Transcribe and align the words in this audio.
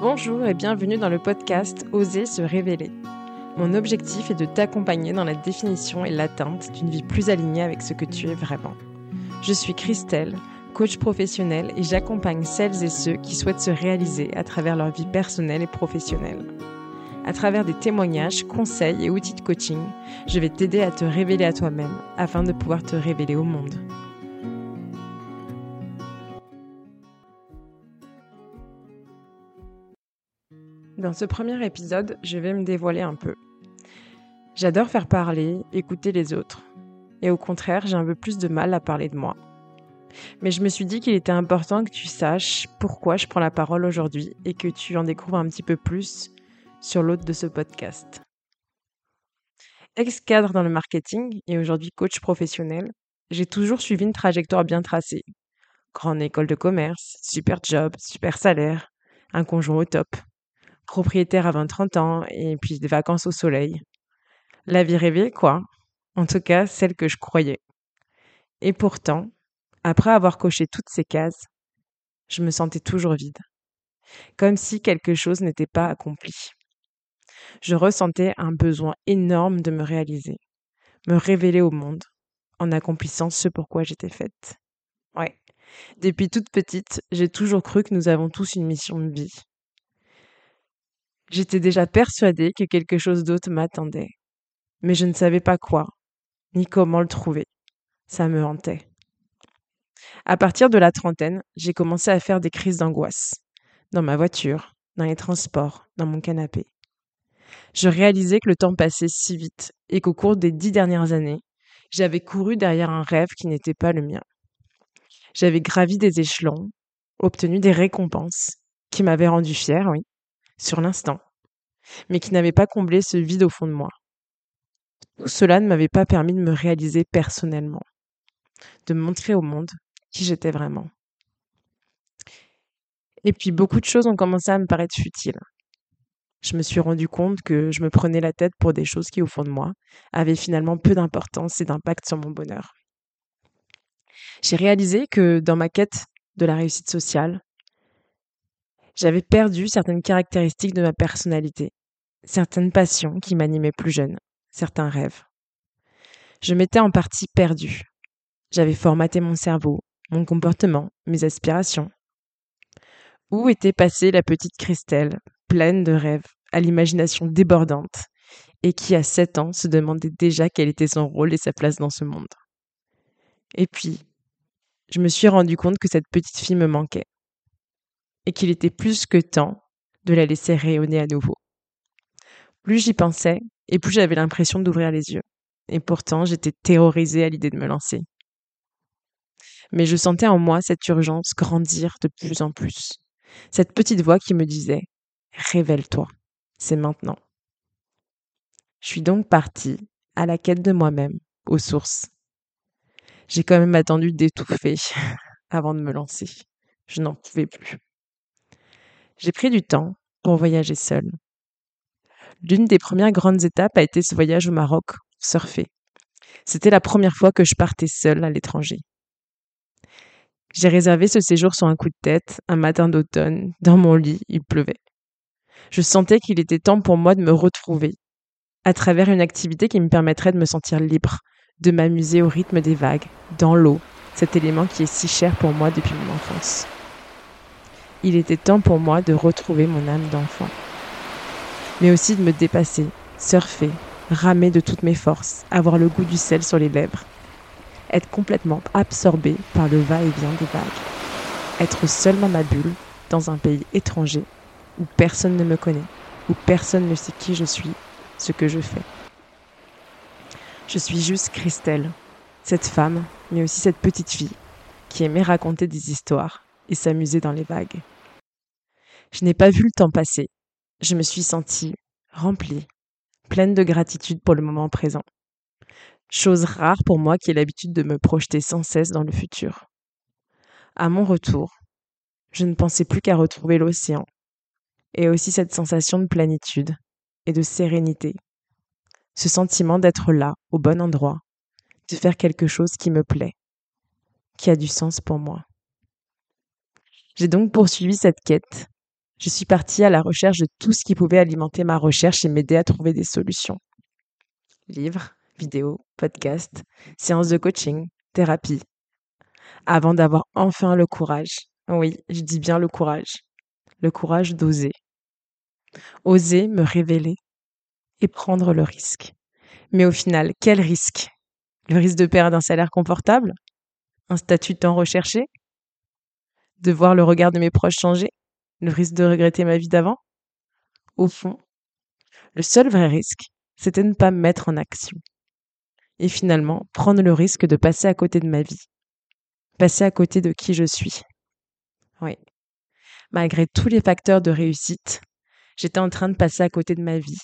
Bonjour 0.00 0.46
et 0.46 0.54
bienvenue 0.54 0.96
dans 0.96 1.08
le 1.08 1.18
podcast 1.18 1.84
Oser 1.90 2.24
se 2.24 2.40
révéler. 2.40 2.92
Mon 3.56 3.74
objectif 3.74 4.30
est 4.30 4.38
de 4.38 4.44
t'accompagner 4.44 5.12
dans 5.12 5.24
la 5.24 5.34
définition 5.34 6.04
et 6.04 6.10
l'atteinte 6.10 6.70
d'une 6.72 6.88
vie 6.88 7.02
plus 7.02 7.30
alignée 7.30 7.62
avec 7.62 7.82
ce 7.82 7.94
que 7.94 8.04
tu 8.04 8.28
es 8.28 8.34
vraiment. 8.34 8.74
Je 9.42 9.52
suis 9.52 9.74
Christelle, 9.74 10.36
coach 10.72 10.98
professionnel 10.98 11.72
et 11.76 11.82
j'accompagne 11.82 12.44
celles 12.44 12.84
et 12.84 12.88
ceux 12.88 13.16
qui 13.16 13.34
souhaitent 13.34 13.60
se 13.60 13.72
réaliser 13.72 14.30
à 14.36 14.44
travers 14.44 14.76
leur 14.76 14.92
vie 14.92 15.06
personnelle 15.06 15.62
et 15.62 15.66
professionnelle. 15.66 16.46
À 17.26 17.32
travers 17.32 17.64
des 17.64 17.74
témoignages, 17.74 18.44
conseils 18.44 19.04
et 19.04 19.10
outils 19.10 19.34
de 19.34 19.40
coaching, 19.40 19.80
je 20.28 20.38
vais 20.38 20.48
t'aider 20.48 20.80
à 20.80 20.92
te 20.92 21.04
révéler 21.04 21.44
à 21.44 21.52
toi-même 21.52 21.98
afin 22.16 22.44
de 22.44 22.52
pouvoir 22.52 22.84
te 22.84 22.94
révéler 22.94 23.34
au 23.34 23.42
monde. 23.42 23.74
Dans 30.98 31.12
ce 31.12 31.24
premier 31.24 31.64
épisode, 31.64 32.18
je 32.24 32.38
vais 32.38 32.52
me 32.52 32.64
dévoiler 32.64 33.02
un 33.02 33.14
peu. 33.14 33.36
J'adore 34.56 34.88
faire 34.88 35.06
parler, 35.06 35.62
écouter 35.72 36.10
les 36.10 36.34
autres. 36.34 36.64
Et 37.22 37.30
au 37.30 37.36
contraire, 37.36 37.86
j'ai 37.86 37.94
un 37.94 38.04
peu 38.04 38.16
plus 38.16 38.36
de 38.36 38.48
mal 38.48 38.74
à 38.74 38.80
parler 38.80 39.08
de 39.08 39.16
moi. 39.16 39.36
Mais 40.42 40.50
je 40.50 40.60
me 40.60 40.68
suis 40.68 40.86
dit 40.86 40.98
qu'il 40.98 41.14
était 41.14 41.30
important 41.30 41.84
que 41.84 41.90
tu 41.92 42.08
saches 42.08 42.66
pourquoi 42.80 43.16
je 43.16 43.28
prends 43.28 43.38
la 43.38 43.52
parole 43.52 43.84
aujourd'hui 43.84 44.34
et 44.44 44.54
que 44.54 44.66
tu 44.66 44.96
en 44.96 45.04
découvres 45.04 45.36
un 45.36 45.46
petit 45.46 45.62
peu 45.62 45.76
plus 45.76 46.32
sur 46.80 47.04
l'autre 47.04 47.24
de 47.24 47.32
ce 47.32 47.46
podcast. 47.46 48.22
Ex-cadre 49.94 50.52
dans 50.52 50.64
le 50.64 50.68
marketing 50.68 51.40
et 51.46 51.58
aujourd'hui 51.58 51.90
coach 51.94 52.18
professionnel, 52.18 52.90
j'ai 53.30 53.46
toujours 53.46 53.80
suivi 53.80 54.04
une 54.04 54.12
trajectoire 54.12 54.64
bien 54.64 54.82
tracée. 54.82 55.22
Grande 55.94 56.22
école 56.22 56.48
de 56.48 56.56
commerce, 56.56 57.18
super 57.22 57.60
job, 57.62 57.94
super 57.98 58.36
salaire, 58.36 58.90
un 59.32 59.44
conjoint 59.44 59.76
au 59.76 59.84
top 59.84 60.08
propriétaire 60.88 61.46
à 61.46 61.52
20-30 61.52 61.98
ans 61.98 62.24
et 62.30 62.56
puis 62.56 62.80
des 62.80 62.88
vacances 62.88 63.26
au 63.26 63.30
soleil. 63.30 63.80
La 64.66 64.82
vie 64.82 64.96
rêvée, 64.96 65.30
quoi. 65.30 65.62
En 66.16 66.26
tout 66.26 66.40
cas, 66.40 66.66
celle 66.66 66.96
que 66.96 67.08
je 67.08 67.16
croyais. 67.18 67.60
Et 68.60 68.72
pourtant, 68.72 69.26
après 69.84 70.10
avoir 70.10 70.38
coché 70.38 70.66
toutes 70.66 70.88
ces 70.88 71.04
cases, 71.04 71.44
je 72.28 72.42
me 72.42 72.50
sentais 72.50 72.80
toujours 72.80 73.14
vide. 73.14 73.38
Comme 74.36 74.56
si 74.56 74.80
quelque 74.80 75.14
chose 75.14 75.42
n'était 75.42 75.66
pas 75.66 75.86
accompli. 75.86 76.32
Je 77.62 77.76
ressentais 77.76 78.32
un 78.36 78.52
besoin 78.52 78.94
énorme 79.06 79.60
de 79.60 79.70
me 79.70 79.82
réaliser, 79.82 80.38
me 81.06 81.16
révéler 81.16 81.60
au 81.60 81.70
monde, 81.70 82.02
en 82.58 82.72
accomplissant 82.72 83.30
ce 83.30 83.48
pourquoi 83.48 83.84
j'étais 83.84 84.08
faite. 84.08 84.56
Ouais. 85.14 85.38
Depuis 85.98 86.30
toute 86.30 86.50
petite, 86.50 87.02
j'ai 87.12 87.28
toujours 87.28 87.62
cru 87.62 87.82
que 87.82 87.94
nous 87.94 88.08
avons 88.08 88.30
tous 88.30 88.54
une 88.54 88.66
mission 88.66 88.98
de 88.98 89.10
vie, 89.10 89.42
J'étais 91.30 91.60
déjà 91.60 91.86
persuadée 91.86 92.52
que 92.56 92.64
quelque 92.64 92.98
chose 92.98 93.24
d'autre 93.24 93.50
m'attendait. 93.50 94.10
Mais 94.82 94.94
je 94.94 95.06
ne 95.06 95.12
savais 95.12 95.40
pas 95.40 95.58
quoi, 95.58 95.86
ni 96.54 96.64
comment 96.64 97.00
le 97.00 97.08
trouver. 97.08 97.44
Ça 98.06 98.28
me 98.28 98.44
hantait. 98.44 98.88
À 100.24 100.36
partir 100.36 100.70
de 100.70 100.78
la 100.78 100.92
trentaine, 100.92 101.42
j'ai 101.56 101.72
commencé 101.72 102.10
à 102.10 102.20
faire 102.20 102.40
des 102.40 102.50
crises 102.50 102.78
d'angoisse. 102.78 103.34
Dans 103.92 104.02
ma 104.02 104.16
voiture, 104.16 104.74
dans 104.96 105.04
les 105.04 105.16
transports, 105.16 105.86
dans 105.96 106.06
mon 106.06 106.20
canapé. 106.20 106.66
Je 107.74 107.88
réalisais 107.88 108.38
que 108.40 108.48
le 108.48 108.56
temps 108.56 108.74
passait 108.74 109.08
si 109.08 109.36
vite 109.36 109.72
et 109.88 110.00
qu'au 110.00 110.14
cours 110.14 110.36
des 110.36 110.52
dix 110.52 110.72
dernières 110.72 111.12
années, 111.12 111.40
j'avais 111.90 112.20
couru 112.20 112.56
derrière 112.56 112.90
un 112.90 113.02
rêve 113.02 113.28
qui 113.36 113.46
n'était 113.46 113.74
pas 113.74 113.92
le 113.92 114.02
mien. 114.02 114.20
J'avais 115.34 115.60
gravi 115.60 115.98
des 115.98 116.20
échelons, 116.20 116.70
obtenu 117.18 117.60
des 117.60 117.72
récompenses, 117.72 118.56
qui 118.90 119.02
m'avaient 119.02 119.28
rendu 119.28 119.54
fière, 119.54 119.88
oui, 119.90 120.02
sur 120.58 120.80
l'instant, 120.80 121.20
mais 122.08 122.20
qui 122.20 122.32
n'avait 122.32 122.52
pas 122.52 122.66
comblé 122.66 123.02
ce 123.02 123.16
vide 123.16 123.44
au 123.44 123.48
fond 123.48 123.66
de 123.66 123.72
moi. 123.72 123.88
Cela 125.26 125.60
ne 125.60 125.66
m'avait 125.66 125.88
pas 125.88 126.06
permis 126.06 126.32
de 126.32 126.40
me 126.40 126.52
réaliser 126.52 127.04
personnellement, 127.04 127.82
de 128.86 128.94
montrer 128.94 129.34
au 129.34 129.42
monde 129.42 129.70
qui 130.10 130.24
j'étais 130.24 130.50
vraiment. 130.50 130.88
Et 133.24 133.32
puis 133.32 133.50
beaucoup 133.50 133.80
de 133.80 133.84
choses 133.84 134.06
ont 134.06 134.16
commencé 134.16 134.50
à 134.50 134.58
me 134.58 134.66
paraître 134.66 134.94
futiles. 134.94 135.40
Je 136.40 136.56
me 136.56 136.62
suis 136.62 136.78
rendu 136.78 137.08
compte 137.08 137.42
que 137.42 137.72
je 137.72 137.82
me 137.82 137.90
prenais 137.90 138.20
la 138.20 138.32
tête 138.32 138.52
pour 138.60 138.72
des 138.72 138.84
choses 138.84 139.08
qui, 139.08 139.22
au 139.22 139.26
fond 139.26 139.42
de 139.42 139.50
moi, 139.50 139.72
avaient 140.12 140.36
finalement 140.36 140.78
peu 140.78 140.94
d'importance 140.94 141.60
et 141.60 141.64
d'impact 141.64 142.06
sur 142.06 142.16
mon 142.16 142.30
bonheur. 142.30 142.74
J'ai 144.42 144.56
réalisé 144.56 145.06
que 145.10 145.40
dans 145.40 145.56
ma 145.56 145.68
quête 145.68 146.04
de 146.36 146.46
la 146.46 146.54
réussite 146.54 146.88
sociale, 146.88 147.40
j'avais 148.98 149.22
perdu 149.22 149.68
certaines 149.68 150.02
caractéristiques 150.02 150.74
de 150.74 150.82
ma 150.82 150.92
personnalité, 150.92 151.70
certaines 152.24 152.72
passions 152.72 153.20
qui 153.20 153.36
m'animaient 153.36 153.72
plus 153.72 153.92
jeune, 153.92 154.18
certains 154.50 154.88
rêves. 154.88 155.22
Je 156.42 156.54
m'étais 156.54 156.80
en 156.80 156.90
partie 156.90 157.26
perdue. 157.32 157.82
J'avais 158.50 158.74
formaté 158.74 159.20
mon 159.20 159.36
cerveau, 159.36 159.80
mon 160.10 160.24
comportement, 160.24 160.88
mes 161.06 161.22
aspirations. 161.22 161.90
Où 163.30 163.48
était 163.48 163.72
passée 163.72 164.10
la 164.10 164.24
petite 164.24 164.56
Christelle, 164.58 165.20
pleine 165.48 165.84
de 165.84 165.92
rêves, 165.92 166.26
à 166.50 166.58
l'imagination 166.58 167.26
débordante, 167.26 168.04
et 168.64 168.72
qui 168.72 168.96
à 168.96 169.04
sept 169.04 169.38
ans 169.38 169.52
se 169.52 169.68
demandait 169.68 170.10
déjà 170.10 170.48
quel 170.48 170.68
était 170.68 170.88
son 170.88 171.06
rôle 171.06 171.32
et 171.32 171.38
sa 171.38 171.52
place 171.52 171.76
dans 171.76 171.90
ce 171.90 172.04
monde? 172.04 172.26
Et 173.54 173.68
puis, 173.68 174.00
je 174.90 174.98
me 174.98 175.08
suis 175.08 175.28
rendu 175.28 175.56
compte 175.56 175.78
que 175.78 175.88
cette 175.88 176.08
petite 176.10 176.38
fille 176.38 176.56
me 176.56 176.66
manquait 176.66 177.04
et 178.28 178.32
qu'il 178.32 178.50
était 178.50 178.68
plus 178.68 179.06
que 179.06 179.16
temps 179.16 179.64
de 180.04 180.12
la 180.12 180.26
laisser 180.26 180.54
rayonner 180.54 181.00
à 181.00 181.06
nouveau. 181.06 181.32
Plus 182.62 182.78
j'y 182.78 182.92
pensais, 182.92 183.40
et 183.68 183.78
plus 183.78 183.90
j'avais 183.90 184.16
l'impression 184.16 184.58
d'ouvrir 184.58 184.90
les 184.90 185.12
yeux. 185.14 185.22
Et 185.68 185.80
pourtant, 185.80 186.26
j'étais 186.26 186.52
terrorisée 186.52 187.24
à 187.24 187.30
l'idée 187.30 187.48
de 187.48 187.56
me 187.56 187.64
lancer. 187.64 188.02
Mais 189.72 189.86
je 189.86 189.96
sentais 189.96 190.26
en 190.26 190.38
moi 190.38 190.60
cette 190.60 190.86
urgence 190.88 191.32
grandir 191.34 191.94
de 192.02 192.10
plus 192.20 192.42
en 192.42 192.52
plus. 192.52 192.98
Cette 193.50 193.72
petite 193.72 194.02
voix 194.02 194.18
qui 194.18 194.34
me 194.34 194.44
disait 194.44 194.82
Révèle-toi, 195.32 196.06
c'est 196.58 196.76
maintenant. 196.76 197.16
Je 198.80 198.88
suis 198.88 199.02
donc 199.02 199.26
partie 199.30 199.78
à 200.16 200.26
la 200.26 200.36
quête 200.36 200.60
de 200.60 200.72
moi-même, 200.72 201.18
aux 201.46 201.56
sources. 201.56 202.04
J'ai 203.26 203.42
quand 203.42 203.58
même 203.58 203.74
attendu 203.74 204.12
d'étouffer 204.12 204.74
avant 205.48 205.72
de 205.72 205.80
me 205.80 205.92
lancer. 205.92 206.28
Je 206.88 207.00
n'en 207.00 207.14
pouvais 207.14 207.46
plus. 207.46 207.78
J'ai 209.18 209.32
pris 209.32 209.50
du 209.50 209.62
temps 209.62 209.94
pour 210.22 210.36
voyager 210.36 210.76
seule. 210.76 211.10
L'une 212.42 212.66
des 212.66 212.78
premières 212.78 213.10
grandes 213.10 213.42
étapes 213.42 213.76
a 213.76 213.82
été 213.82 214.00
ce 214.00 214.14
voyage 214.14 214.46
au 214.46 214.52
Maroc, 214.52 214.84
surfer. 215.18 215.66
C'était 216.44 216.70
la 216.70 216.80
première 216.80 217.14
fois 217.14 217.32
que 217.32 217.44
je 217.44 217.54
partais 217.58 217.88
seule 217.88 218.22
à 218.22 218.30
l'étranger. 218.30 218.78
J'ai 220.54 220.68
réservé 220.68 221.08
ce 221.08 221.18
séjour 221.20 221.54
sur 221.54 221.66
un 221.66 221.74
coup 221.74 221.88
de 221.88 221.98
tête, 222.00 222.40
un 222.48 222.56
matin 222.56 222.88
d'automne, 222.88 223.52
dans 223.60 223.76
mon 223.76 223.96
lit, 223.96 224.20
il 224.28 224.42
pleuvait. 224.42 224.78
Je 225.70 225.82
sentais 225.82 226.20
qu'il 226.20 226.38
était 226.38 226.60
temps 226.60 226.80
pour 226.80 226.96
moi 226.96 227.16
de 227.16 227.22
me 227.22 227.32
retrouver, 227.32 227.94
à 228.64 228.72
travers 228.72 229.08
une 229.08 229.20
activité 229.20 229.66
qui 229.68 229.80
me 229.80 229.88
permettrait 229.88 230.32
de 230.32 230.38
me 230.38 230.46
sentir 230.46 230.78
libre, 230.78 231.18
de 231.60 231.72
m'amuser 231.72 232.22
au 232.22 232.28
rythme 232.28 232.60
des 232.60 232.76
vagues, 232.76 233.06
dans 233.36 233.56
l'eau, 233.56 233.80
cet 234.14 234.36
élément 234.36 234.66
qui 234.66 234.84
est 234.84 234.92
si 234.92 235.08
cher 235.08 235.36
pour 235.36 235.52
moi 235.52 235.70
depuis 235.72 235.94
mon 235.94 236.14
enfance 236.14 236.66
il 238.02 238.16
était 238.16 238.36
temps 238.36 238.60
pour 238.60 238.78
moi 238.78 239.02
de 239.02 239.12
retrouver 239.12 239.66
mon 239.66 239.88
âme 239.88 240.08
d'enfant. 240.08 240.50
Mais 241.80 241.90
aussi 241.90 242.16
de 242.16 242.22
me 242.22 242.32
dépasser, 242.32 242.92
surfer, 243.16 243.80
ramer 244.08 244.50
de 244.50 244.60
toutes 244.60 244.82
mes 244.82 244.94
forces, 244.94 245.44
avoir 245.50 245.78
le 245.78 245.88
goût 245.88 246.04
du 246.04 246.16
sel 246.16 246.42
sur 246.42 246.58
les 246.58 246.68
lèvres. 246.68 247.04
Être 247.92 248.08
complètement 248.10 248.62
absorbé 248.74 249.38
par 249.52 249.68
le 249.68 249.80
va-et-vient 249.80 250.34
des 250.34 250.46
vagues. 250.46 250.84
Être 251.58 251.86
seul 251.86 252.18
dans 252.18 252.28
ma 252.28 252.44
bulle, 252.44 252.76
dans 253.10 253.30
un 253.30 253.38
pays 253.38 253.66
étranger, 253.72 254.28
où 254.76 254.86
personne 254.96 255.36
ne 255.36 255.44
me 255.44 255.56
connaît, 255.56 255.88
où 256.28 256.34
personne 256.34 256.86
ne 256.86 256.94
sait 256.94 257.12
qui 257.12 257.34
je 257.34 257.44
suis, 257.44 257.76
ce 258.16 258.32
que 258.32 258.46
je 258.48 258.60
fais. 258.60 258.84
Je 260.66 260.78
suis 260.78 261.00
juste 261.00 261.30
Christelle, 261.30 261.94
cette 262.42 262.66
femme, 262.66 263.08
mais 263.30 263.42
aussi 263.42 263.60
cette 263.60 263.80
petite 263.80 264.10
fille, 264.10 264.36
qui 264.88 265.04
aimait 265.04 265.22
raconter 265.22 265.66
des 265.66 265.90
histoires, 265.90 266.47
et 266.68 266.74
s'amuser 266.74 267.20
dans 267.20 267.32
les 267.32 267.44
vagues. 267.44 267.80
Je 269.12 269.24
n'ai 269.24 269.34
pas 269.34 269.50
vu 269.50 269.62
le 269.62 269.70
temps 269.76 269.90
passer. 269.90 270.28
Je 270.80 270.94
me 270.94 271.02
suis 271.02 271.22
sentie 271.22 271.74
remplie, 272.12 272.66
pleine 273.28 273.54
de 273.54 273.62
gratitude 273.62 274.20
pour 274.22 274.34
le 274.34 274.42
moment 274.42 274.68
présent. 274.68 275.02
Chose 276.10 276.44
rare 276.44 276.78
pour 276.86 276.98
moi 276.98 277.18
qui 277.18 277.30
ai 277.30 277.34
l'habitude 277.34 277.72
de 277.72 277.82
me 277.82 277.98
projeter 277.98 278.40
sans 278.40 278.62
cesse 278.62 278.90
dans 278.90 279.02
le 279.02 279.12
futur. 279.12 279.66
À 280.76 280.88
mon 280.88 281.04
retour, 281.04 281.50
je 282.32 282.44
ne 282.44 282.54
pensais 282.54 282.84
plus 282.84 283.00
qu'à 283.00 283.16
retrouver 283.16 283.58
l'océan, 283.58 284.04
et 284.94 285.08
aussi 285.08 285.32
cette 285.32 285.54
sensation 285.54 285.98
de 285.98 286.06
plénitude 286.06 286.74
et 287.26 287.32
de 287.32 287.42
sérénité, 287.42 288.14
ce 289.14 289.28
sentiment 289.28 289.78
d'être 289.78 290.12
là, 290.12 290.34
au 290.50 290.58
bon 290.58 290.80
endroit, 290.80 291.18
de 291.90 291.96
faire 291.96 292.16
quelque 292.16 292.46
chose 292.46 292.72
qui 292.78 292.90
me 292.90 293.02
plaît, 293.02 293.32
qui 294.38 294.50
a 294.50 294.56
du 294.56 294.68
sens 294.68 295.00
pour 295.00 295.18
moi. 295.18 295.47
J'ai 297.18 297.26
donc 297.26 297.50
poursuivi 297.50 297.96
cette 297.96 298.20
quête. 298.24 298.68
Je 299.20 299.28
suis 299.28 299.44
partie 299.44 299.82
à 299.82 299.90
la 299.90 300.02
recherche 300.02 300.38
de 300.38 300.46
tout 300.60 300.72
ce 300.72 300.84
qui 300.84 300.94
pouvait 300.94 301.18
alimenter 301.18 301.64
ma 301.64 301.76
recherche 301.76 302.24
et 302.24 302.28
m'aider 302.28 302.54
à 302.54 302.62
trouver 302.62 302.92
des 302.92 303.02
solutions. 303.02 303.58
Livres, 304.68 305.10
vidéos, 305.36 305.80
podcasts, 305.96 306.62
séances 306.96 307.30
de 307.30 307.36
coaching, 307.36 307.88
thérapie. 308.12 308.62
Avant 309.66 309.94
d'avoir 309.94 310.26
enfin 310.36 310.76
le 310.76 310.86
courage, 310.86 311.38
oui, 311.66 311.96
je 312.08 312.20
dis 312.20 312.38
bien 312.38 312.60
le 312.60 312.68
courage, 312.68 313.16
le 313.80 313.90
courage 313.90 314.36
d'oser. 314.36 314.70
Oser 316.04 316.46
me 316.46 316.62
révéler 316.62 317.16
et 318.00 318.06
prendre 318.06 318.54
le 318.54 318.62
risque. 318.62 319.12
Mais 319.72 319.86
au 319.86 319.90
final, 319.90 320.30
quel 320.40 320.60
risque? 320.60 321.08
Le 321.68 321.78
risque 321.78 321.98
de 321.98 322.06
perdre 322.06 322.36
un 322.36 322.40
salaire 322.40 322.70
confortable? 322.70 323.32
Un 324.08 324.16
statut 324.16 324.54
temps 324.54 324.76
recherché? 324.76 325.24
De 326.60 326.72
voir 326.72 326.94
le 326.94 327.04
regard 327.04 327.32
de 327.32 327.38
mes 327.38 327.50
proches 327.50 327.78
changer 327.80 328.10
Le 328.60 328.72
risque 328.72 328.94
de 328.94 329.04
regretter 329.04 329.44
ma 329.44 329.58
vie 329.58 329.68
d'avant 329.68 329.98
Au 330.96 331.08
fond, 331.08 331.38
le 332.34 332.42
seul 332.42 332.68
vrai 332.68 332.86
risque, 332.86 333.30
c'était 333.56 333.82
ne 333.82 333.94
pas 333.94 334.10
me 334.10 334.20
mettre 334.20 334.48
en 334.48 334.56
action. 334.56 334.96
Et 335.98 336.08
finalement, 336.08 336.66
prendre 336.72 337.02
le 337.02 337.12
risque 337.12 337.46
de 337.46 337.56
passer 337.56 337.88
à 337.88 337.94
côté 337.94 338.20
de 338.20 338.28
ma 338.28 338.42
vie. 338.42 338.68
Passer 339.58 339.84
à 339.84 339.90
côté 339.90 340.20
de 340.20 340.32
qui 340.32 340.54
je 340.54 340.64
suis. 340.64 341.02
Oui. 342.00 342.16
Malgré 343.10 343.46
tous 343.46 343.68
les 343.68 343.80
facteurs 343.80 344.20
de 344.20 344.30
réussite, 344.30 345.00
j'étais 345.56 345.80
en 345.80 345.88
train 345.88 346.08
de 346.08 346.16
passer 346.16 346.42
à 346.42 346.48
côté 346.48 346.74
de 346.74 346.82
ma 346.82 346.98
vie. 346.98 347.18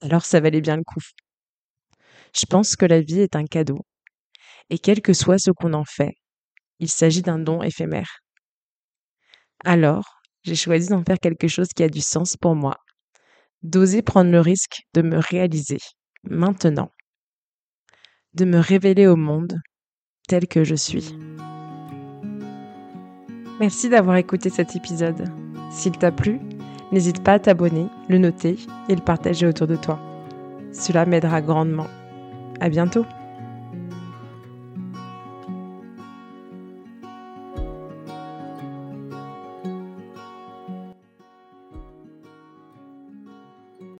Alors 0.00 0.24
ça 0.24 0.40
valait 0.40 0.60
bien 0.60 0.76
le 0.76 0.84
coup. 0.84 1.00
Je 2.34 2.46
pense 2.46 2.76
que 2.76 2.86
la 2.86 3.00
vie 3.00 3.20
est 3.20 3.34
un 3.34 3.44
cadeau. 3.44 3.78
Et 4.70 4.78
quel 4.78 5.00
que 5.00 5.12
soit 5.12 5.38
ce 5.38 5.50
qu'on 5.50 5.72
en 5.72 5.84
fait, 5.84 6.14
il 6.78 6.88
s'agit 6.88 7.22
d'un 7.22 7.38
don 7.38 7.62
éphémère. 7.62 8.20
Alors, 9.64 10.20
j'ai 10.44 10.54
choisi 10.54 10.88
d'en 10.88 11.02
faire 11.04 11.18
quelque 11.20 11.48
chose 11.48 11.68
qui 11.74 11.82
a 11.82 11.88
du 11.88 12.00
sens 12.00 12.36
pour 12.36 12.54
moi, 12.54 12.76
d'oser 13.62 14.02
prendre 14.02 14.30
le 14.30 14.40
risque 14.40 14.82
de 14.94 15.02
me 15.02 15.18
réaliser, 15.18 15.78
maintenant, 16.24 16.90
de 18.34 18.44
me 18.44 18.58
révéler 18.58 19.06
au 19.06 19.16
monde 19.16 19.58
tel 20.28 20.46
que 20.46 20.64
je 20.64 20.74
suis. 20.74 21.16
Merci 23.58 23.88
d'avoir 23.88 24.16
écouté 24.16 24.50
cet 24.50 24.76
épisode. 24.76 25.24
S'il 25.70 25.96
t'a 25.96 26.12
plu, 26.12 26.38
n'hésite 26.92 27.22
pas 27.24 27.34
à 27.34 27.38
t'abonner, 27.38 27.86
le 28.08 28.18
noter 28.18 28.58
et 28.88 28.94
le 28.94 29.02
partager 29.02 29.46
autour 29.46 29.66
de 29.66 29.76
toi. 29.76 29.98
Cela 30.72 31.06
m'aidera 31.06 31.40
grandement. 31.40 31.86
À 32.60 32.68
bientôt! 32.68 33.06